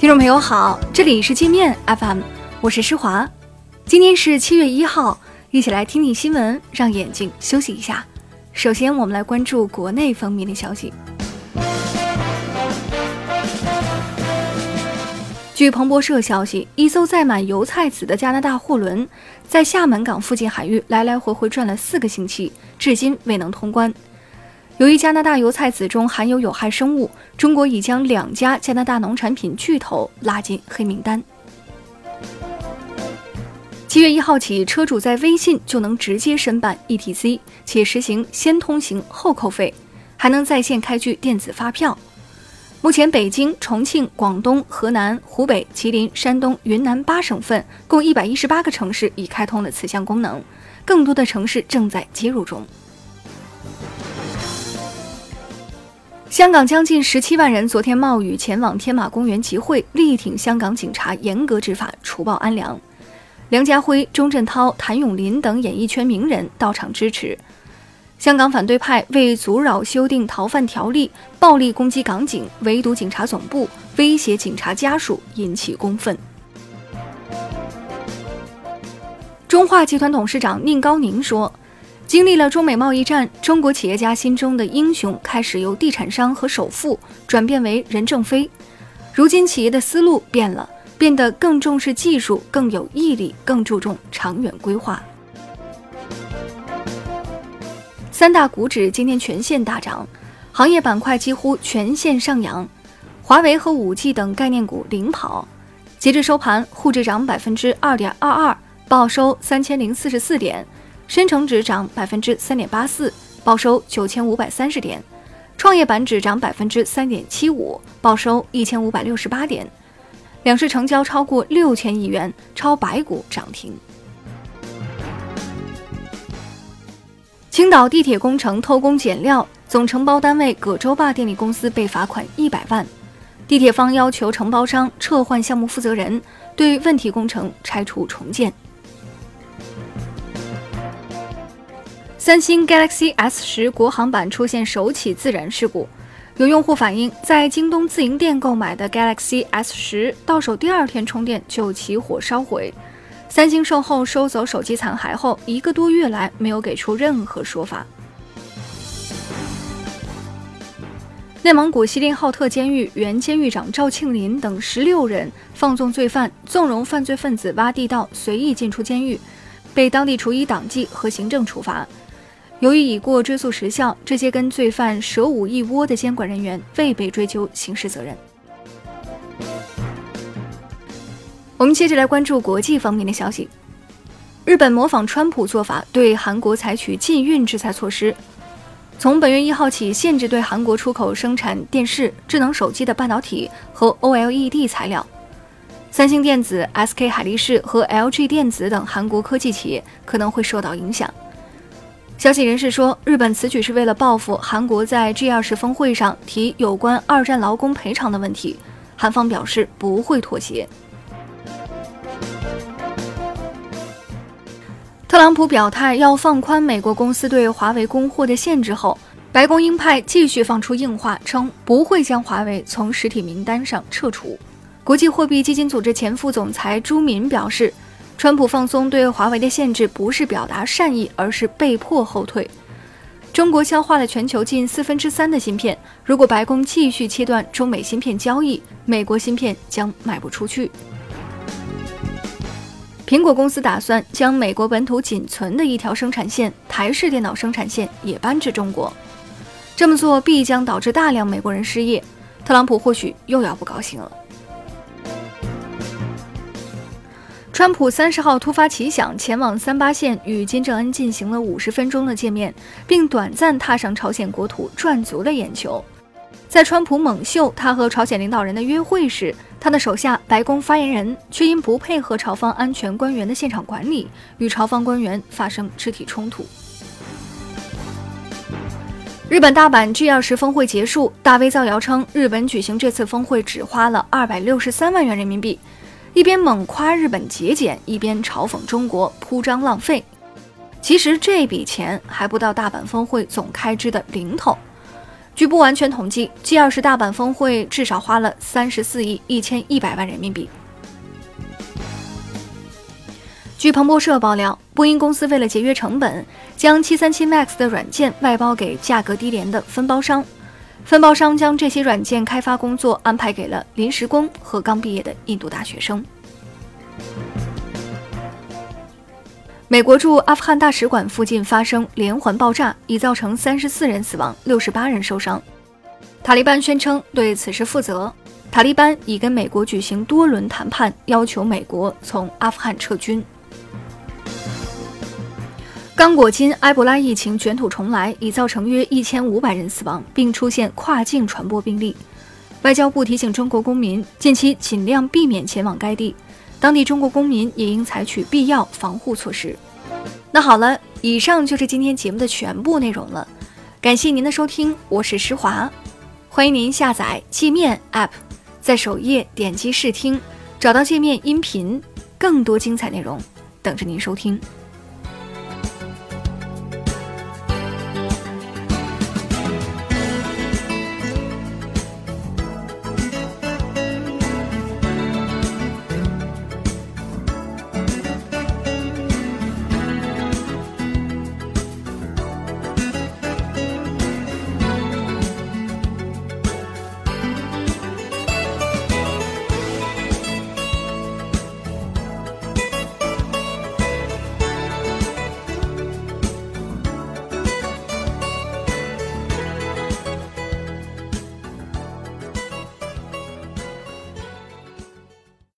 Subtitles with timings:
[0.00, 2.22] 听众朋友好，这里是界面 FM，
[2.62, 3.28] 我是施华。
[3.84, 5.20] 今天是七月一号，
[5.50, 8.02] 一起来听听新闻，让眼睛休息一下。
[8.54, 10.90] 首先，我们来关注国内方面的消息。
[15.54, 19.06] 据彭博社消息，一艘载满油菜籽的加拿大货轮
[19.46, 23.92] 在厦门港附近海域来来回回转了四个星期，至今未能通关。
[24.80, 31.22] 由于加拿大油菜籽中含有有害生物，中国已将两家加拿大农产品巨头拉进黑名单。
[33.86, 39.74] 七月一号起，车主在微信就能直接申办 ETC，且实行先通行后扣费，
[40.16, 41.98] 还能在线开具电子发票。
[42.80, 50.42] 目前，北京、重庆、广东、河南、湖北、吉林、山东、云南八省份共一百一十八个城市已开通了此项功能，
[50.86, 52.66] 更多的城市正在接入中。
[56.30, 62.80] 香港将近十七万人昨天冒雨前往天马公园集会，力挺香港警察严格执法、除暴安良。
[63.48, 67.36] 梁家辉、钟镇涛、谭咏麟等演艺圈名人到场支持。
[68.20, 76.16] 香港反对派为阻扰修订逃犯条例，暴力攻击港警、围堵警察总部，威胁警察家属，引起公愤。
[79.48, 81.52] 中化集团董事长宁高宁说。
[82.10, 88.50] 经历了中美贸易战，中国企业家心中的英雄开始由地产商和首富转变为任正非。
[89.14, 95.00] 如今企业的思路变了，变得更重视技术，更有毅力，更注重长远规划。
[98.10, 100.04] 三大股指今天全线大涨，
[100.50, 102.68] 行业板块几乎全线上扬，
[103.22, 105.46] 华为和五 G 等概念股领跑。
[106.00, 110.66] 截至收盘，沪指涨百分之二点二二，报收三千零四十四点。
[111.10, 115.00] 深成指涨百分之三点八四，报收九千五百三十点；
[115.58, 119.68] 创业板指涨百分之三点七五，报收一千五百六十八点。
[120.44, 123.76] 两市成交超过六千亿元，超百股涨停。
[127.50, 132.86] 青岛地铁工程偷工减料，总承包单位葛洲坝电力公司被罚款一百万，
[133.48, 136.22] 地铁方要求承包商撤换项目负责人，
[136.54, 138.52] 对问题工程拆除重建。
[142.30, 145.88] 三星 Galaxy S 十国行版出现首起自燃事故，
[146.36, 152.72] 有用户反映，在京东自营店购买的 Galaxy S 十到手第二天充电就起火烧毁。
[153.28, 157.84] 三星售后收走手机残骸后，一个多月来没有给出任何说法。
[161.42, 169.18] 内蒙古锡林浩特监狱原监狱长赵庆林等十六人放纵罪犯，纵容犯罪分子挖地道随意进出监狱，
[169.74, 171.84] 被当地处以党纪和行政处罚。
[172.60, 178.14] 由于已过追诉时效，这些跟罪犯蛇舞一窝的监管人员未被追究刑事责任。
[181.56, 183.48] 我们接着来关注国际方面的消息。
[184.44, 188.14] 日本模仿川普做法，对韩国采取禁运制裁措施，
[188.98, 195.06] 从本月一号起限制对韩国出口生产电视、智能手机的半导体和 OLED 材料。
[195.90, 201.12] 三星电子、SK 海力士和 LG 电子等韩国科技企业可能会受到影响。
[202.20, 208.58] 消息人士说，日本此举是为了报复韩国在 G20 峰会上提有关二战劳工赔偿的问题。
[208.94, 210.68] 韩方表示不会妥协。
[215.08, 218.98] 特朗普表态要放宽美国公司对华为供货的限制后，
[219.32, 224.38] 白宫鹰派继续放出硬话，称不会将华为从实体名单上撤除。
[224.84, 227.72] 国际货币基金组织前副总裁朱敏表示。
[228.20, 232.46] 川普放松对华为的限制，不是表达善意，而是被迫后退。
[233.32, 240.70] 中国消化了全球近四分之三的芯片，如果白宫继续切断中美芯片交易，美国芯片将卖不出去。
[243.06, 248.92] 苹果公司打算将美国本土仅存的一条生产线——台式电脑生产线也搬至中国，
[249.74, 252.04] 这么做必将导致大量美国人失业。
[252.44, 254.12] 特朗普或许又要不高兴了。
[257.52, 262.54] 川普三十号突发奇想，前往三八线与金正恩进行了五十分钟的见面，
[262.86, 265.84] 并短暂踏上朝鲜国土，赚足了眼球。
[266.48, 274.08] 在川普猛秀他和朝鲜领导人的约会时，他的手下白宫发言人却因不配合朝方安全官员的现场管理，
[274.38, 276.46] 与朝方官员发生肢体冲突。
[279.28, 285.58] 日本大阪 G 二十峰会结束，大 V 造谣称日本举行这次峰会只花了二百六十三万元人民币。
[286.12, 290.04] 一边猛夸日本节俭，一边嘲讽中国铺张浪费。
[290.82, 294.56] 其实这笔钱还不到大阪峰会总开支的零头。
[295.36, 300.48] 据不完全统计，G20 大阪峰会至少花了三十四亿一千一百万人民币。
[303.56, 306.26] 据彭博社爆料，波音公司为了节约成本，
[306.56, 310.24] 将737 MAX 的软件外包给价格低廉的分包商，
[310.84, 316.04] 分包商将这些软件开发工作安排给了临时工和刚毕业的印度大学生。
[319.68, 325.40] 美国驻阿富汗大使馆附近发生连环爆炸，已造成三十四人死亡，六十八人受伤。
[326.24, 328.12] 塔利班宣称对此事负责。
[328.50, 333.24] 塔利班已跟美国举行多轮谈判，要求美国从阿富汗撤军。
[336.00, 341.94] 刚果金埃博拉疫情卷土重来，已造成约一千五百人死亡，并出现跨境传播病例。
[342.62, 346.16] 外交部提醒中国公民，近期尽量避免前往该地。
[346.58, 349.54] 当地中国公民也应采取必要防护措施。
[350.32, 353.28] 那好了，以上就是今天节目的全部内容了。
[353.78, 355.70] 感谢您的收听，我是施华，
[356.30, 358.08] 欢迎您下载界面 App，
[358.62, 360.18] 在首页点击试听，
[360.58, 361.78] 找到界面音频，
[362.16, 363.20] 更多精彩内容
[363.60, 364.40] 等着您收听。